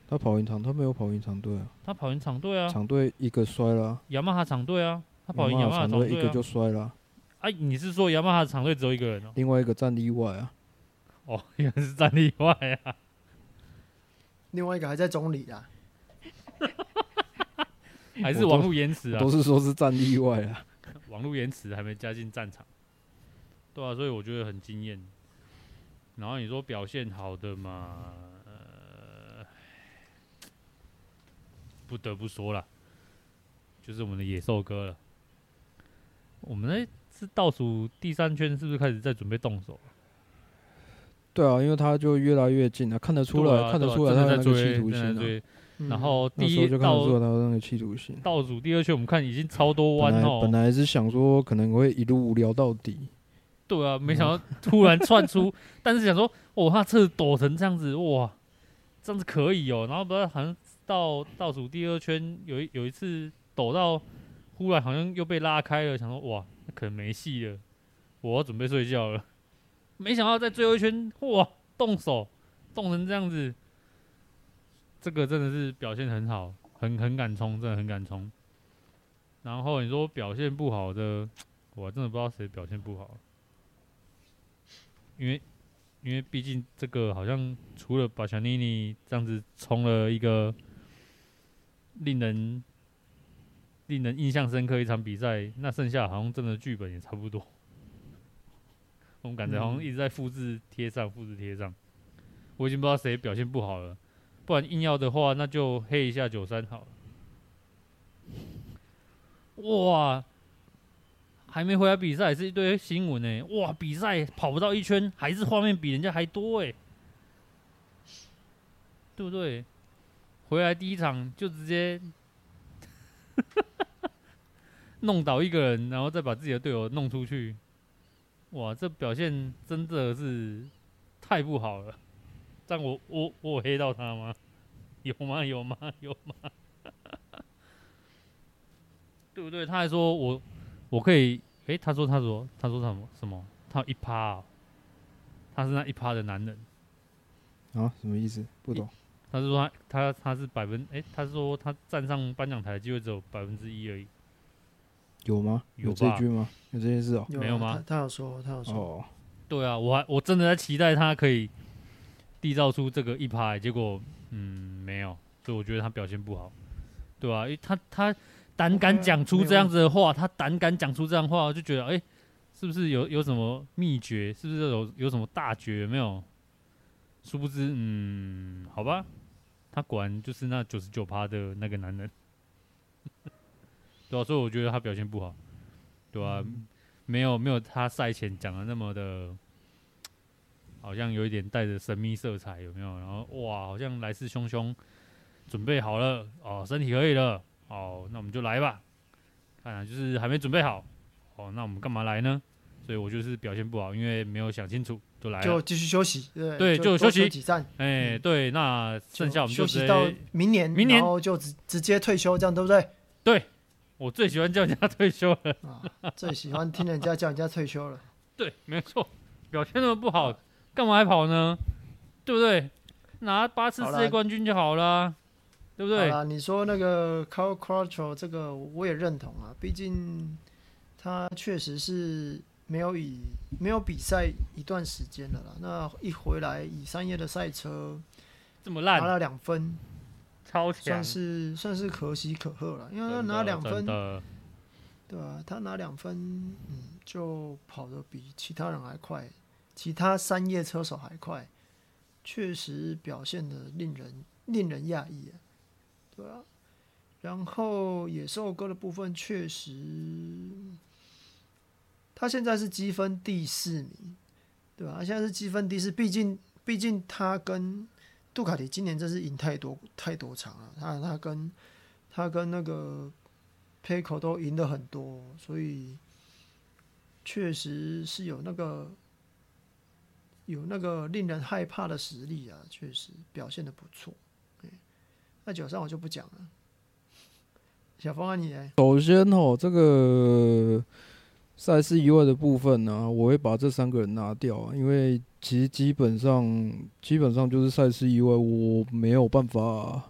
[0.08, 1.68] 他跑赢场，他没有跑赢场队啊。
[1.84, 2.70] 他跑赢场队啊。
[2.70, 4.02] 场队一个摔了、啊。
[4.08, 6.96] 雅马哈场队啊，他跑赢雅马哈场队、啊、一个就摔了、啊。
[7.40, 9.32] 哎、啊，你是说雅马哈场队只有一个人哦？
[9.36, 10.54] 另外一个站例外啊。
[11.26, 12.96] 哦， 原来是站例外啊。
[14.52, 15.70] 另外一个还在中里啊。
[18.22, 19.20] 还是网络延迟啊？
[19.20, 20.66] 都是说是站例外啊。
[21.10, 22.66] 网络延迟还没加进战场。
[23.74, 25.06] 对啊，所以我觉得很惊艳。
[26.18, 28.14] 然后你说表现好的嘛，
[28.46, 29.46] 呃，
[31.86, 32.66] 不得不说了，
[33.82, 34.98] 就是我们的野兽哥了。
[36.40, 39.80] 我们那是倒数第三圈，是不是开始在准备动手？
[41.34, 45.42] 对啊，因为他就越来越近了，看得出来，啊、看得出来他的那个企图心、啊。
[45.90, 48.18] 然后第一就看得出来他的那个企图心。
[48.24, 50.40] 倒数第二圈，我们看已经超多弯哦。
[50.42, 53.10] 本来是想说可能会一路聊到底。
[53.68, 58.32] 对啊，没想到突然窜出， 但是想说，哦，他车子抖成这样子，哇，
[59.02, 59.86] 这样子可以哦。
[59.90, 64.00] 然后不知道好像到倒数第二圈，有一有一次抖到，
[64.56, 67.58] 忽然好像又被拉开了，想说，哇，可能没戏了，
[68.22, 69.26] 我要准备睡觉了。
[69.98, 71.48] 没想到在最后一圈，哇，
[71.78, 72.28] 动手
[72.76, 73.56] 动成这样子，
[75.02, 78.32] 这个真的是表现很好，很很敢冲，真的很敢冲。
[79.42, 81.28] 然后你说表现不好的，
[81.76, 83.18] 我真的不知道谁表现不好。
[85.18, 85.42] 因为，
[86.02, 90.54] 因为毕竟这个好像除了把小妮妮这样子冲了一个
[92.02, 92.64] 令人
[93.88, 97.46] 令人印象深刻一场比赛，那剩下好像真的剧本也差不多。
[99.22, 101.74] 我们感觉好像一直在复制贴上，复制贴上。
[102.58, 103.98] 我已经不知道谁表现不好了，
[104.46, 106.88] 不然硬要的话，那就黑一下九三好了。
[109.64, 110.24] 哇！
[111.56, 113.42] 还没回来比赛，是一堆新闻呢。
[113.44, 116.74] 哇，比赛跑不到一圈，还是画面比人家还多哎，
[119.16, 119.64] 对不对？
[120.50, 122.02] 回来第一场就直接
[125.00, 127.56] 弄倒一个人，然后再把自己的队友弄出去。
[128.50, 130.62] 哇，这表现真的是
[131.22, 131.98] 太不好了。
[132.68, 134.36] 但我我我有黑到他吗？
[135.04, 135.46] 有吗？
[135.46, 135.78] 有吗？
[136.02, 136.36] 有吗？
[139.34, 139.66] 对不对？
[139.66, 140.42] 他还说我。
[140.88, 143.08] 我可以，诶、欸，他说，他说，他说什么？
[143.20, 143.44] 什么？
[143.70, 144.44] 他有一趴、哦，
[145.56, 146.58] 他是那一趴的男人
[147.74, 147.92] 啊？
[148.00, 148.46] 什么意思？
[148.62, 148.88] 不懂。
[149.32, 154.08] 他是说他他他是百分，诶、他是说他站上颁奖台的机会只有百分之一而已。
[155.24, 155.64] 有吗？
[155.76, 156.48] 有这句吗？
[156.70, 157.38] 有这件事哦、喔？
[157.40, 157.84] 没有吗？
[157.88, 158.74] 他，他有说，他有说。
[158.76, 159.06] 哦。
[159.48, 161.50] 对啊，我还我真的在期待他可以
[162.42, 164.00] 缔造出这个一趴、欸，结果
[164.30, 166.52] 嗯没有，所以我觉得他表现不好，
[167.20, 167.44] 对吧、啊？
[167.46, 168.16] 因为他他。
[168.56, 172.04] 胆敢讲出这样子的话，他胆敢讲出这样的话，我就觉得，哎、欸，
[172.54, 174.34] 是不是有有什么秘诀？
[174.34, 175.82] 是不是有有什么大绝？
[175.82, 176.24] 有没有？
[177.24, 179.06] 殊不知，嗯，好吧，
[179.72, 182.10] 他果然就是那九十九趴的那个男人，
[184.10, 185.36] 对啊，所以我觉得他表现不好，
[186.12, 186.68] 对吧、啊嗯？
[187.08, 189.36] 没有没有他赛前讲的那么的，
[190.82, 193.00] 好像有一点带着神秘色彩，有没有？
[193.00, 194.74] 然后哇，好像来势汹汹，
[195.48, 197.44] 准备好了哦，身体可以了。
[197.68, 198.82] 好，那我们就来吧。
[199.64, 200.86] 看来就是还没准备好。
[201.36, 202.42] 哦，那我们干嘛来呢？
[202.86, 205.46] 所以我就是表现不好，因为没有想清楚就来了。
[205.46, 206.30] 就继续休息。
[206.36, 207.66] 对，对就，就休息几站。
[207.78, 212.88] 哎、欸，对，那剩下我们就休息到明年，明年然后就直直接退休，这样对不对？
[213.24, 213.44] 对，
[213.98, 215.56] 我最喜欢叫人家退休了。
[216.02, 218.00] 啊，最喜欢听人家叫人家退休了。
[218.38, 219.10] 对，没错，
[219.50, 220.38] 表现那么不好，
[220.76, 221.58] 干嘛还跑呢？
[222.24, 222.70] 对不对？
[223.22, 225.16] 拿八次世界冠军就好了。
[225.78, 226.10] 对不对？
[226.10, 230.38] 啊，你说那个 Cal Crutchlow 这个我也认同啊，毕竟
[230.98, 233.20] 他确实是没有以
[233.60, 235.56] 没有比赛一段时间了啦。
[235.60, 238.00] 那一回来以三叶的赛车
[238.64, 239.78] 这么烂，拿了两分，
[240.46, 242.90] 超强，算是算是可喜可贺了。
[242.92, 243.86] 因为他拿两分，
[245.08, 246.16] 对啊，他拿两分，
[246.70, 249.30] 嗯，就跑得比其他人还快，
[249.76, 251.48] 其他三叶车手还快，
[252.24, 255.38] 确实表现得令人令人讶异啊。
[256.16, 256.44] 对啊，
[257.22, 259.72] 然后野兽哥的部分确实，
[262.14, 264.16] 他现在是积分第四名，
[264.78, 264.96] 对吧？
[265.00, 267.88] 他现在是积分第四，毕竟毕竟他跟
[268.34, 271.52] 杜卡迪今年真是赢太多太多场了，他他跟
[272.10, 273.12] 他跟那个
[273.84, 275.98] 佩科都赢了很多，所以
[277.24, 278.92] 确实是有那个
[280.46, 284.14] 有那个令人害怕的实力啊，确实表现的不错。
[285.46, 286.32] 那九三我就不讲了。
[287.98, 288.72] 小峰啊，你呢？
[288.78, 290.84] 首先哦，这个
[291.56, 300.04] 赛事以外的部分呢、啊，我会把这三个人拿掉啊，因为其实基本上基本上就是赛事意外，我没有办法，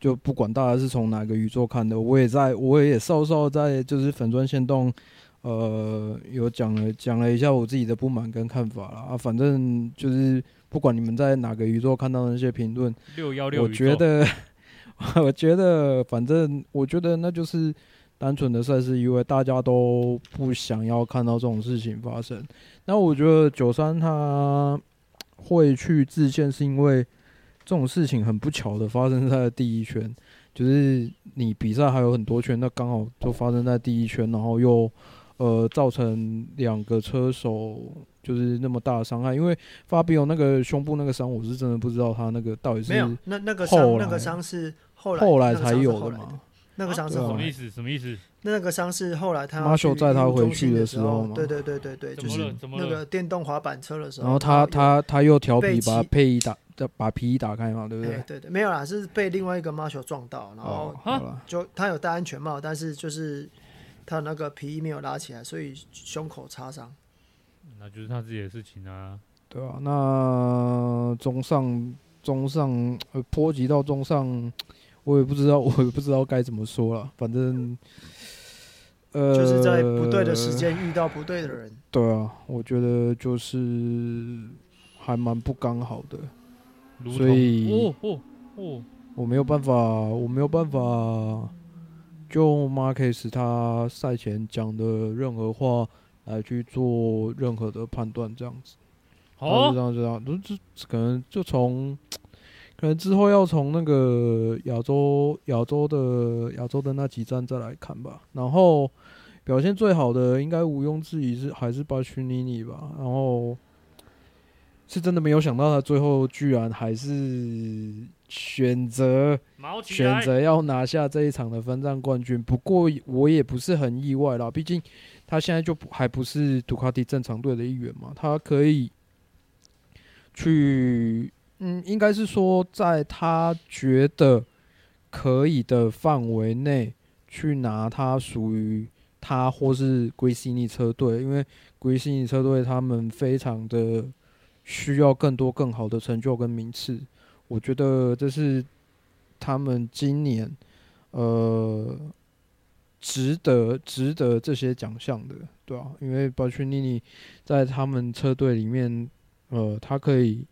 [0.00, 4.92] 就不管大家是从哪个宇宙看的，我也在我也稍稍在就是粉砖线动，
[5.42, 14.26] 呃，有讲了讲了一下我自己的不满跟看法啦啊，反正就是不管你们在哪个宇宙看到那些评论，六幺六，我觉得
[15.22, 17.74] 我觉得反正我觉得那就是。
[18.20, 22.38] 单纯的赛事因为，大家都不想要看到这种事情发生。
[22.84, 24.78] 那我觉得九三他
[25.36, 27.02] 会去致歉，是因为
[27.64, 30.14] 这种事情很不巧的发生在第一圈，
[30.52, 34.92] 就是你比赛还有很多圈，那刚好就发生在第一圈，然后又
[35.38, 37.80] 呃造成两个车手
[38.22, 39.34] 就是那么大的伤害。
[39.34, 46.40] 因为法比奥那个胸部那个伤，我是真的不知道他那个到底是没有那那个伤那个伤是后来后来才有的嘛。
[46.76, 47.68] 那个伤是什么意思？
[47.68, 48.16] 什么意思？
[48.40, 54.24] 那个伤是后来他马修载他回去的时候对对对对对，就是那个电动滑板车的时候。
[54.24, 56.56] 然后他他他又调皮把配衣打，
[56.96, 58.14] 把皮衣打开嘛，对不对？
[58.14, 60.96] 对对对，没有啦，是被另外一个马修撞到，然后
[61.44, 63.46] 就他有戴安全帽，但是就是
[64.06, 66.90] 他那个皮衣没有拉起来，所以胸口擦伤。
[67.78, 69.18] 那就是他自己的事情啊。
[69.50, 74.50] 对啊，那中上中上呃波及到中上。
[75.04, 77.10] 我也不知道，我也不知道该怎么说了。
[77.16, 77.76] 反正，
[79.12, 81.70] 呃，就是在不对的时间遇到不对的人。
[81.90, 84.48] 对啊，我觉得就是
[84.98, 86.18] 还蛮不刚好的。
[87.10, 88.20] 所以，哦哦
[88.56, 88.82] 哦，
[89.14, 91.48] 我没有办法，我没有办法，
[92.28, 94.84] 就 Marquez 他赛前讲的
[95.14, 95.88] 任何话
[96.26, 98.76] 来去做任何的判断，这样子。
[99.36, 101.98] 好，这样这样，就就可能就从。
[102.80, 108.22] 可能之后要从那个亚洲、亚洲的亚洲的那几站再来看吧。
[108.32, 108.90] 然后
[109.44, 112.90] 表现最好的应该毋庸置疑是还是巴屈尼尼吧。
[112.96, 113.54] 然后
[114.88, 117.92] 是真的没有想到他最后居然还是
[118.30, 119.38] 选择
[119.84, 122.42] 选择要拿下这一场的分站冠军。
[122.42, 124.80] 不过我也不是很意外啦，毕竟
[125.26, 128.90] 他现在就还不是杜卡迪正常队的一员嘛，他可以
[130.32, 131.30] 去。
[131.62, 134.42] 嗯，应该是说，在他觉得
[135.10, 136.94] 可以的范围内
[137.28, 138.88] 去拿他属于
[139.20, 141.44] 他或是圭西尼车队，因为
[141.78, 144.02] 圭西尼车队他们非常的
[144.64, 146.98] 需要更多更好的成就跟名次。
[147.46, 148.64] 我觉得这是
[149.38, 150.50] 他们今年
[151.10, 151.94] 呃
[153.00, 155.34] 值得值得这些奖项的，
[155.66, 157.02] 对啊，因为巴屈尼尼
[157.44, 159.10] 在他们车队里面，
[159.50, 160.46] 呃，他可以。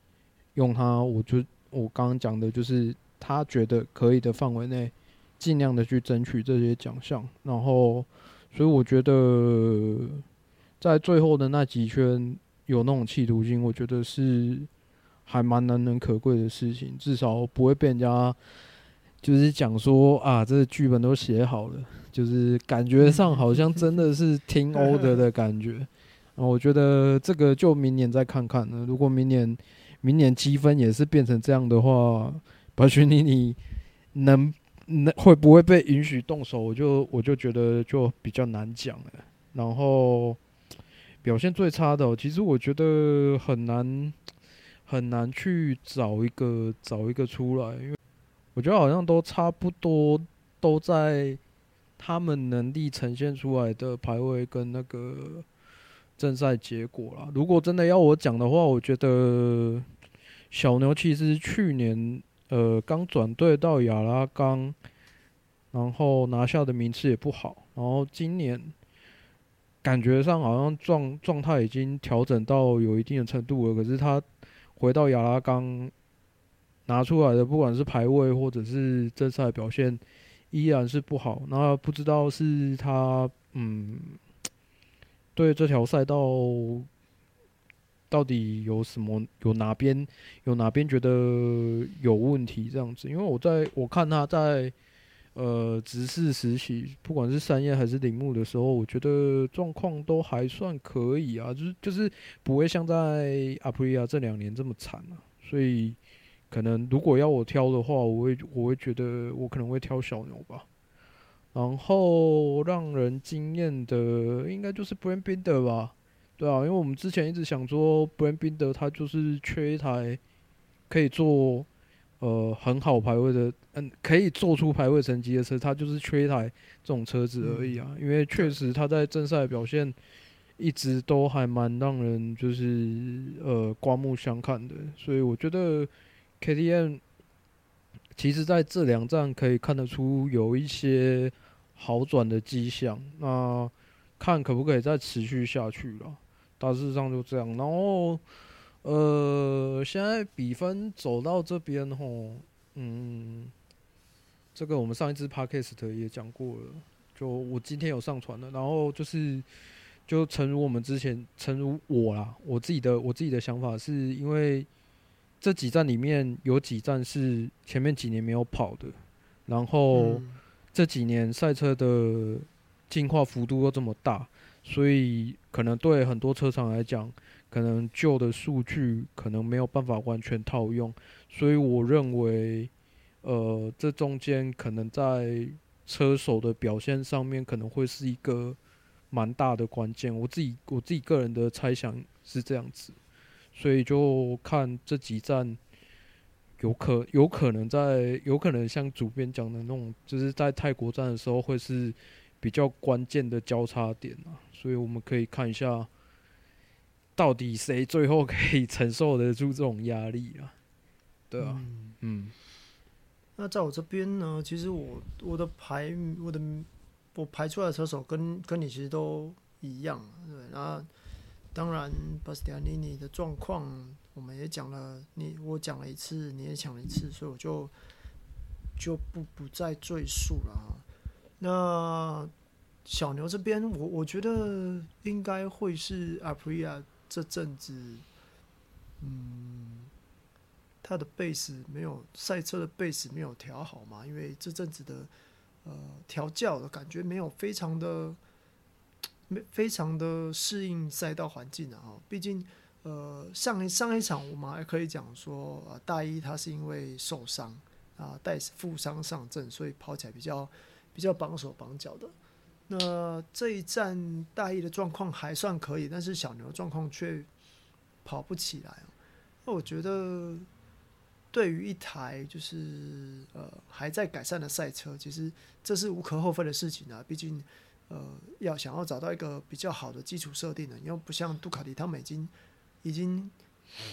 [0.59, 1.39] 用他，我就
[1.71, 4.91] 我刚刚讲的，就是他觉得可以的范围内，
[5.39, 7.27] 尽量的去争取这些奖项。
[7.45, 8.05] 然后，
[8.53, 10.01] 所以我觉得
[10.81, 14.59] 在最后的那几圈有那种企图心，我觉得是
[15.25, 16.97] 还蛮难能可贵的事情。
[16.99, 18.35] 至少不会被人家
[19.23, 25.75] 就是讲说啊，这个剧本都写好了，就是感觉上好像真的是听 order 的感觉。
[26.35, 28.85] 然后我觉得这个就明年再看看呢。
[28.89, 29.57] 如果明年。
[30.01, 32.33] 明年积分也是变成这样的话，
[32.75, 33.55] 巴屈尼尼
[34.13, 34.53] 能
[34.87, 36.61] 能会不会被允许动手？
[36.61, 39.13] 我就我就觉得就比较难讲了。
[39.55, 40.37] 然后
[41.21, 44.13] 表现最差的，其实我觉得很难
[44.85, 47.97] 很难去找一个找一个出来，因为
[48.55, 50.21] 我觉得好像都差不多，
[50.61, 51.37] 都在
[51.99, 55.43] 他们能力呈现出来的排位跟那个。
[56.19, 59.81] 正赛结果啦，如果真的要我讲的话，我觉得
[60.51, 64.75] 小牛其实去年呃刚转队到亚拉冈，
[65.71, 68.61] 然后拿下的名次也不好，然后今年
[69.81, 74.21] 感觉上好像状状态已经调整到有一定的程度了，可是他
[74.75, 75.89] 回到亚拉冈
[76.87, 79.97] 拿出来的不管是排位或者是正赛表现
[80.51, 84.01] 依然是不好，那不知道是他嗯。
[85.39, 86.19] 对这条赛道
[88.09, 89.25] 到底有什么？
[89.45, 90.05] 有哪边
[90.43, 91.09] 有哪边觉得
[92.01, 92.69] 有问题？
[92.69, 94.73] 这样子，因为我在我看他在
[95.35, 102.11] 呃直视时期，不管是山叶还是铃木的时候，我觉得状况都还算可以啊，就是就是
[102.43, 105.23] 不会像在阿普利亚这两年这么惨啊。
[105.49, 105.95] 所以
[106.51, 110.65] 可能如果要我挑的话，我会我会觉得我可能会挑小牛吧。
[111.55, 113.97] 然后让人惊艳的
[114.51, 115.95] 应该就是 Brad Binder 吧，
[116.37, 120.19] 对啊，因为我们之前一直想说 Brad Binder 他就是缺一台
[120.89, 121.67] 可以做
[122.21, 126.49] 呃很好排位的，嗯，可以做出排位成绩的车，他就是缺一台
[126.83, 127.97] 这种车子而已啊。
[128.01, 129.93] 因为确实他在正赛表现
[130.57, 135.87] 一直都还蛮让人就是呃刮目相看的，所以我觉得
[136.41, 136.99] KTM
[138.19, 141.33] 其实在这两站可以看得出有一些
[141.75, 143.71] 好转的迹象，那
[144.19, 146.17] 看可不可以再持续下去了。
[146.59, 148.19] 大致上就这样，然后
[148.83, 152.33] 呃，现在比分走到这边吼，
[152.75, 153.47] 嗯，
[154.53, 156.63] 这个我们上一支 Podcast 也讲过了，
[157.15, 159.43] 就我今天有上传了，然后就是。
[160.09, 164.67] 就诚如我们之前，诚如我啦，我自己的我自己的想法是因为
[165.41, 168.89] 这几站里面有几站是前面几年没有跑的，
[169.47, 170.21] 然后
[170.73, 172.37] 这几年赛车的
[172.89, 174.27] 进化幅度又这么大，
[174.63, 177.13] 所以可能对很多车厂来讲，
[177.51, 180.93] 可能旧的数据可能没有办法完全套用，
[181.31, 182.69] 所以我认为，
[183.23, 185.49] 呃，这中间可能在
[185.87, 188.57] 车手的表现上面可能会是一个。
[189.11, 192.93] 蛮大的关键，我自己我自己个人的猜想是这样子，
[193.59, 195.59] 所以就看这几站
[196.61, 201.93] 有可有可能在有可能像主编讲的那种，就是在泰国站的时候会是
[202.39, 205.85] 比较关键的交叉点啊，所以我们可以看一下
[207.17, 210.55] 到底谁最后可以承受得住这种压力啊？
[211.29, 212.31] 对啊，嗯，嗯，
[213.35, 215.93] 那在我这边呢，其实我我的排
[216.23, 216.41] 我的。
[217.15, 220.37] 我排出来的车手跟跟你其实都一样，对。
[220.53, 220.81] 那
[221.59, 221.91] 当然，
[222.23, 223.67] 巴斯蒂安尼尼的状况
[224.15, 227.69] 我们也讲了，你我讲了一次，你也讲了一次，所以我就
[228.79, 230.79] 就不不再赘述了。
[231.41, 232.29] 那
[232.85, 237.73] 小牛这边，我我觉得应该会是阿普利亚这阵子，
[239.03, 239.81] 嗯，
[240.81, 245.05] 他的 base 没有赛车的 base 没有调好嘛，因为这阵子的。
[245.65, 245.75] 呃，
[246.07, 248.15] 调教的感觉没有非常的，
[249.29, 251.95] 没非常的适应赛道环境的啊。
[252.09, 252.45] 毕竟，
[252.83, 257.57] 呃，上一上一场我们还可以讲说，呃，大一他是因为受伤
[257.97, 260.49] 啊，带负伤上阵，所以跑起来比较
[260.93, 262.09] 比较绑手绑脚的。
[262.67, 267.25] 那这一站大一的状况还算可以，但是小牛状况却
[268.05, 268.83] 跑不起来。
[269.45, 270.37] 那我觉得。
[271.31, 275.31] 对于一台就是呃还在改善的赛车，其实
[275.63, 277.05] 这是无可厚非的事情啊。
[277.07, 277.45] 毕竟
[277.89, 282.29] 呃要想要找到一个比较好的基础设定呢，因为不像杜卡迪他们已经
[282.83, 283.31] 已经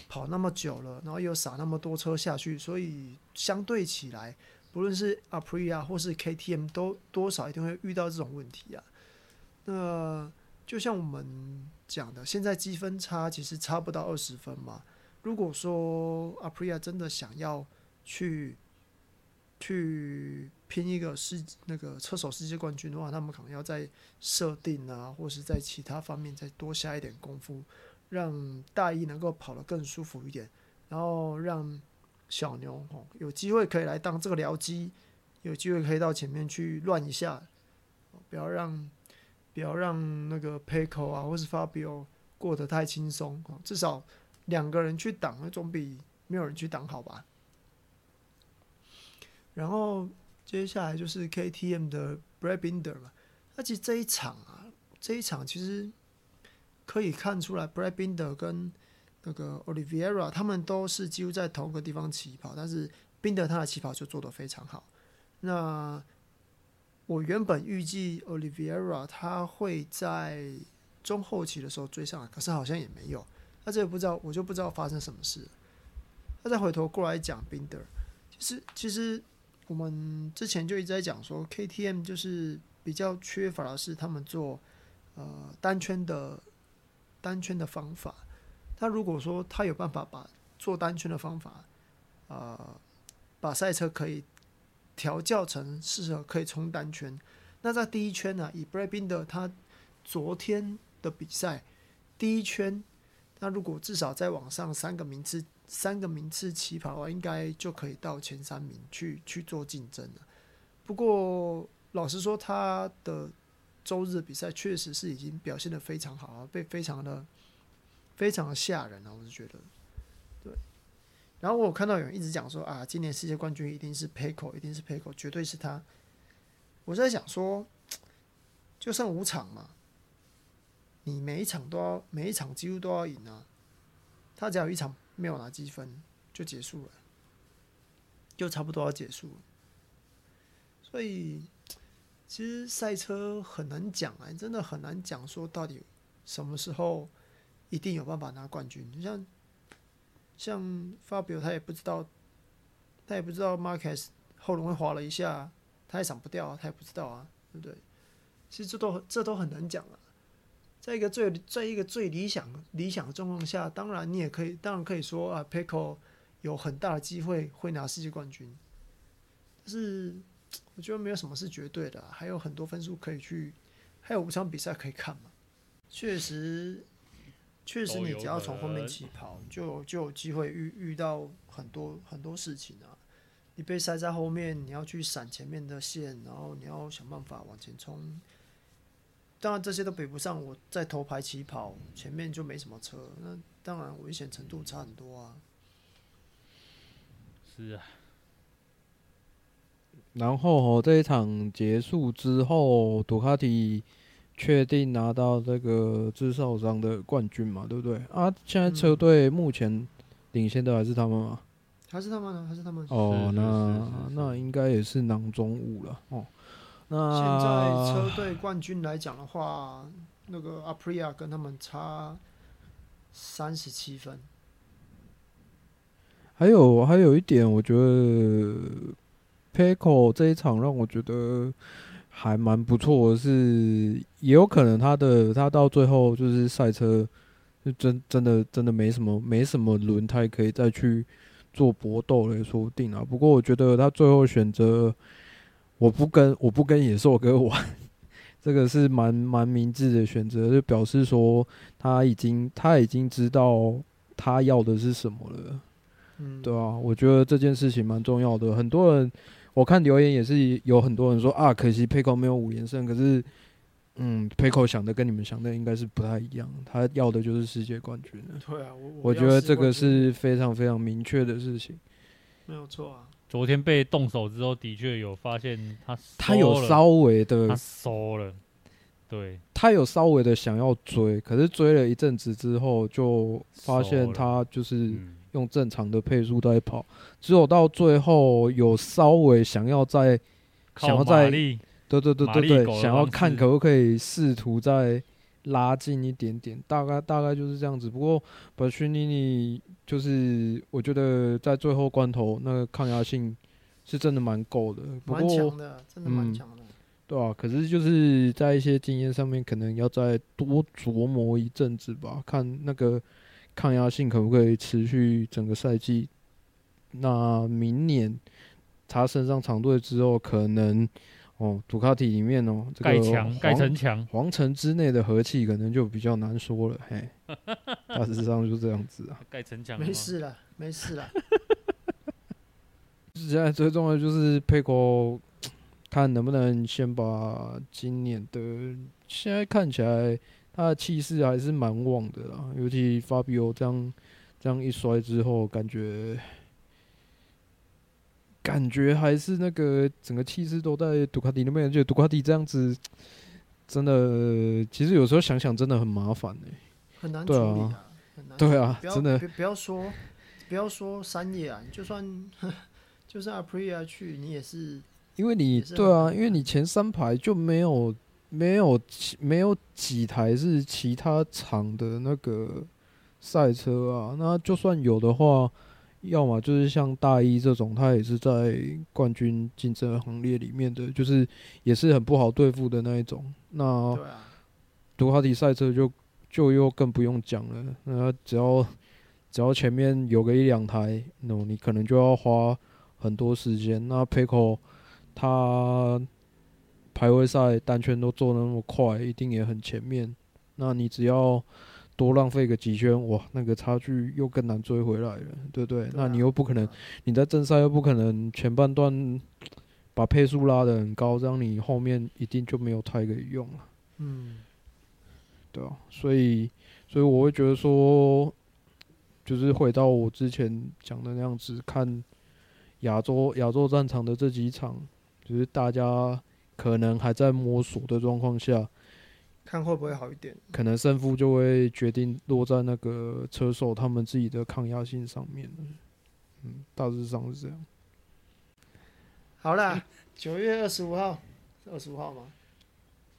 [0.07, 4.35] 跑那么久了，然后又撒那么多车下去，所以相对起来，
[4.71, 8.83] 不论是 Aprilia 或是 KTM 都多少一定会遇到这种问题啊。
[9.65, 10.31] 那
[10.65, 14.83] 就像我们讲的，现在积分差其实差不到二十分嘛。
[15.23, 17.65] 如果说阿普利亚真的想要
[18.03, 18.55] 去
[19.59, 23.89] 去拼一个世那个车手世界冠军的话，他们可能要在
[24.19, 27.63] 设定啊，或是在其他方面再多下一点功夫，
[28.09, 30.49] 让大一能够跑得更舒服一点，
[30.89, 31.81] 然后让
[32.29, 34.91] 小牛哦有机会可以来当这个僚机，
[35.41, 37.41] 有机会可以到前面去乱一下，
[38.29, 38.89] 不要让
[39.53, 42.05] 不要让那个 Pecco 啊或是 Fabio
[42.37, 44.03] 过得太轻松哦，至少。
[44.45, 47.25] 两个人去挡，总比没有人去挡好吧？
[49.55, 50.07] 然后
[50.45, 53.11] 接下来就是 KTM 的 Brad Binder 嘛。
[53.55, 54.65] 那其实这一场啊，
[54.99, 55.89] 这一场其实
[56.85, 58.71] 可以看出来，Brad Binder 跟
[59.23, 62.87] 那个 Oliviera 他们都是几乎在同个地方起跑，但是
[63.23, 64.87] Binder 他的起跑就做得非常好。
[65.39, 66.03] 那
[67.07, 70.53] 我原本预计 Oliviera 他会在
[71.03, 73.25] 中后期的时候追上来，可是好像也没有。
[73.63, 75.47] 那这也不知道，我就不知道发生什么事。
[76.43, 77.81] 那再回头过来讲，Binder，
[78.29, 79.23] 其实其实
[79.67, 84.59] 我们之前就一直在讲说，KTM 就是比较缺乏的是他们做
[85.15, 86.39] 呃单圈的
[87.21, 88.13] 单圈的方法。
[88.77, 91.65] 他如果说他有办法把做单圈的方法，
[92.27, 92.79] 呃，
[93.39, 94.23] 把赛车可以
[94.95, 97.19] 调教成适合可以冲单圈，
[97.61, 99.51] 那在第一圈呢，以 Brad Binder 他
[100.03, 101.63] 昨天的比赛
[102.17, 102.83] 第一圈。
[103.39, 110.21] 那如果至少再往上三个名次，三个名次起跑啊，应该就可以到前三名去去做竞争了。
[110.85, 113.29] 不过老实说，他的
[113.83, 117.25] 周日比赛确实是已经表现得非常好啊，被非常的
[118.15, 119.59] 非常的吓人啊，我是觉得。
[120.43, 120.53] 对。
[121.39, 125.83] 然后我看到有人一直讲说啊，今年世界冠军一定是 PECO，一定是 PECO，绝对是他。
[126.85, 127.65] 我在想说，
[128.79, 129.71] 就剩五场嘛。
[131.07, 133.45] 你每一场都要，每一场几乎都要赢啊！
[134.35, 136.01] 他只要一场没有拿积分，
[136.33, 136.91] 就结束了，
[138.35, 139.41] 就差不多要结束了。
[140.81, 141.47] 所以，
[142.27, 145.83] 其实赛车很难讲啊，真的很难讲说到底
[146.25, 147.09] 什么时候
[147.69, 149.01] 一定有办法拿冠军。
[149.01, 149.25] 像
[150.37, 150.61] 像
[151.07, 152.07] Fabio 他也不知道，
[153.07, 154.07] 他也不知道 Marcus
[154.37, 155.51] 后轮会滑了一下，
[155.87, 157.75] 他也闪不掉啊，他也不知道啊，对不对？
[158.49, 159.99] 其实这都这都很难讲啊。
[160.85, 165.97] 在一个最在一个最理想理想的状况下，当然你也可以，当然可以说啊，Pecco
[166.43, 168.55] 有很大的机会会拿世界冠军。
[169.63, 170.15] 但是
[170.75, 173.51] 我觉得没有什么是绝对的啊，还有很多分数可以去，
[173.99, 175.31] 还有五场比赛可以看嘛。
[175.89, 176.85] 确实，
[177.65, 182.95] 确实，你只要从后面起跑，就就有机会遇遇到很多很多事情啊。
[183.55, 188.21] 你被塞在后面，你要去闪前面的线，然后你要想办法往前冲。
[189.45, 195.35] 当然这些都比不上我在头排起跑，前面就没什么车，那当然危险程度差很多啊。
[197.55, 197.83] 是啊。
[200.13, 203.83] 然后这一场结束之后，杜卡迪
[204.35, 207.67] 确定拿到这个制造商的冠军嘛？
[207.69, 207.99] 对不对？
[208.09, 209.87] 啊，现在车队目前
[210.31, 211.39] 领先的还是他们吗？
[211.91, 212.47] 还是他们呢？
[212.49, 212.83] 还是他们？
[212.89, 216.25] 哦，那那应该也是囊中物了哦。
[216.87, 219.83] 那现在车队冠军来讲的话，
[220.27, 222.15] 那个 Aprilia 跟他们差
[223.11, 224.19] 三十七分。
[226.35, 228.55] 还有还有一点，我觉得
[229.51, 231.51] Peco 这一场让我觉得
[232.09, 237.07] 还蛮不错的是，也有可能他的他到最后就是赛车
[237.63, 241.03] 就真真的真的没什么没什么轮胎可以再去
[241.51, 243.03] 做搏斗了，也说不定啊。
[243.03, 244.93] 不过我觉得他最后选择。
[245.77, 247.65] 我不跟我不跟野兽哥玩，
[248.41, 251.45] 这个是蛮蛮明智的选择，就表示说
[251.77, 253.75] 他已经他已经知道
[254.15, 255.59] 他要的是什么了，
[256.19, 258.55] 嗯，对啊，我觉得这件事情蛮重要的。
[258.55, 259.11] 很多人
[259.53, 263.23] 我看留言也是有很多人说啊，可惜 Pecco 没有五连胜，可是
[263.97, 268.23] 嗯，Pecco 想的跟你们想的应该是不太一样，他要的就是世界冠军。
[268.45, 271.77] 对啊，我我觉得这个是非常非常明确的事情，
[272.45, 273.07] 没有错啊。
[273.27, 278.33] 昨天被动手之后，的确有发现他他有稍微的他缩了，
[279.09, 284.93] 对，他有稍微的想要追，可是追了一阵子之后，就发现他就是
[285.33, 286.85] 用正常的配速在跑，
[287.19, 290.19] 只有到最后有稍微想要再
[290.77, 295.01] 想要再对对对对对，想要看可不可以试图再
[295.45, 297.89] 拉近一点点，大概大概就是这样子。
[297.89, 298.23] 不过
[298.55, 299.61] 巴西尼尼。
[299.85, 303.37] 就是我觉得在最后关头，那个抗压性
[303.83, 306.67] 是真的蛮够的，蛮强的，真的蛮强的，嗯，
[307.05, 312.99] 对啊，可是就是在一些经验上面，可能要再多琢磨一阵子吧，看那个
[313.53, 316.09] 抗压性可不可以持续整个赛季。
[316.89, 318.19] 那明年
[318.87, 320.89] 他升上长队之后，可能。
[321.37, 327.09] 哦，杜卡迪里面哦，盖墙盖城墙，皇城之内的和气可能就比较难说了，嘿，
[327.87, 329.19] 大致上就这样子啊。
[329.29, 331.09] 盖城墙，没事了，没事了。
[333.13, 335.19] 现在最重要的就是佩科，
[335.89, 338.39] 看能不能先把今年的，
[339.07, 340.17] 现在看起来
[340.53, 343.93] 他的气势还是蛮旺的啦，尤其法比欧这样
[344.39, 346.17] 这样一摔之后，感觉。
[348.45, 352.77] 感觉还是那个整个气势都在杜卡迪那边，就杜卡迪这样子，
[353.67, 356.37] 真的，其实有时候想想真的很麻烦
[356.99, 357.85] 很难处理啊，啊
[358.15, 358.37] 很难。
[358.37, 359.17] 对啊，真的。
[359.35, 359.91] 不要说，
[360.47, 362.05] 不要说三叶啊，就算
[363.09, 364.79] 就算 Aprilia 去，你也是，
[365.15, 367.93] 因为你对啊，因为你前三排就没有
[368.29, 368.79] 没有
[369.19, 372.63] 没有几台是其他厂的那个
[373.19, 375.51] 赛车啊，那就算有的话。
[376.05, 378.57] 要么就是像大一这种，他也是在
[378.93, 381.27] 冠军竞争行列里面的，就是
[381.63, 383.23] 也是很不好对付的那一种。
[383.49, 383.97] 那
[384.97, 385.91] 杜卡迪赛车就
[386.29, 387.75] 就又更不用讲了。
[387.83, 388.65] 那只要
[389.31, 392.57] 只要前面有个一两台，那你可能就要花
[392.97, 393.87] 很多时间。
[393.87, 394.57] 那 Pecco
[395.13, 396.01] 他
[396.93, 400.15] 排位赛单圈都做得那么快，一定也很前面。
[400.55, 401.43] 那你只要
[401.95, 405.89] 多浪费个几圈，哇，那个差距又更难追回来了，对不对？
[405.93, 406.67] 那你又不可能，
[407.05, 409.21] 你在正赛又不可能前半段
[409.93, 413.65] 把配速拉得很高，这样你后面一定就没有太可以用了。
[413.99, 414.39] 嗯，
[415.53, 416.51] 对啊，所以，
[416.87, 418.33] 所以我会觉得说，
[419.23, 422.03] 就是回到我之前讲的那样子，看
[422.81, 424.85] 亚洲亚洲战场的这几场，
[425.23, 426.21] 就是大家
[426.57, 428.67] 可能还在摸索的状况下。
[429.45, 435.49] 看会不会好一点，可能胜负就会决定落在那个车手他们自己的抗压性上面。
[436.43, 437.65] 嗯，大致上是这样。
[439.37, 439.83] 好了，
[440.15, 441.19] 九月二十五号，
[441.71, 442.23] 二十五号吗？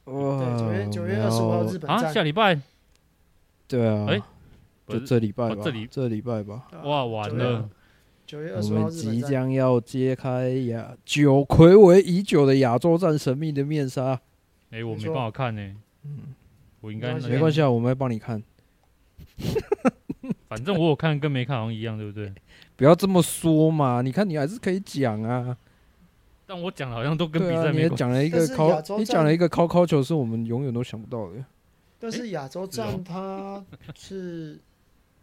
[0.03, 2.59] 呃，对，九月九月二十五号日本站，啊，下礼拜。
[3.67, 4.21] 对啊，哎
[4.85, 7.69] 不就是这礼拜吧，哦这礼这礼拜吧，哇，完了，
[8.25, 14.21] 九月二我十号们即本站将要揭开亚久睽违已久的亚洲站神秘的面纱。
[14.69, 15.75] 哎，我没没错办法看呢，
[16.07, 16.33] 嗯，
[16.81, 18.41] 我应该没关系没关系啊，我们会帮你看。
[20.47, 22.33] 反正我有看跟没看好像一样，对不对？
[22.75, 25.57] 不要这么说嘛，你看你还是可以讲啊。
[26.45, 27.79] 但我讲好像都跟比赛没关系。
[27.81, 31.43] 也讲了一个考你讲了一个考考球是我们永远都想不到的。
[31.99, 33.63] 但是亚洲站它
[33.95, 34.57] 是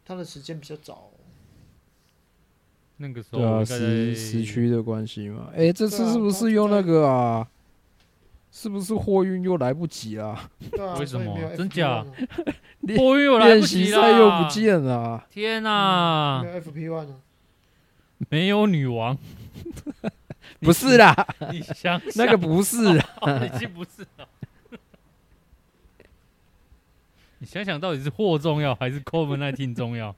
[0.04, 1.10] 它的时间比较早，
[2.98, 5.48] 那个时候对啊，时时区的关系嘛。
[5.56, 7.48] 哎，这次是不是用那个啊？
[8.56, 10.48] 是不是货运又来不及啦？
[10.70, 12.06] 对啊， 为什么真假啊
[12.96, 14.48] 波 运又来不及习赛又不！
[14.48, 15.26] 见了啊。
[15.28, 17.16] 天哪没，有 FP One 啊？
[18.30, 19.18] 没有女王，
[20.62, 21.12] 不是啦，
[21.50, 23.04] 你想那个不是啦。
[23.22, 24.28] 哦已经不是了。
[27.38, 30.14] 你想想，到底是货重要还是 COVID-19 重要？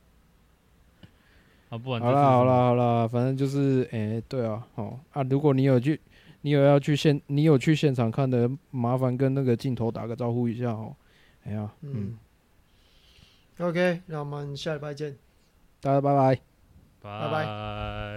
[1.71, 5.99] 啊，不管好啦好啦，好啦，反正就是，哎、对啊，好啊，如果你有去，
[6.47, 10.95] 你有要去现，你有去现场看的，麻烦跟那个镜头打个招呼一下哦。
[11.43, 12.17] 哎呀，嗯，
[13.59, 15.17] 嗯，OK，那我们下礼拜见。
[15.81, 16.41] 大家拜拜。
[17.03, 18.17] 拜拜拜。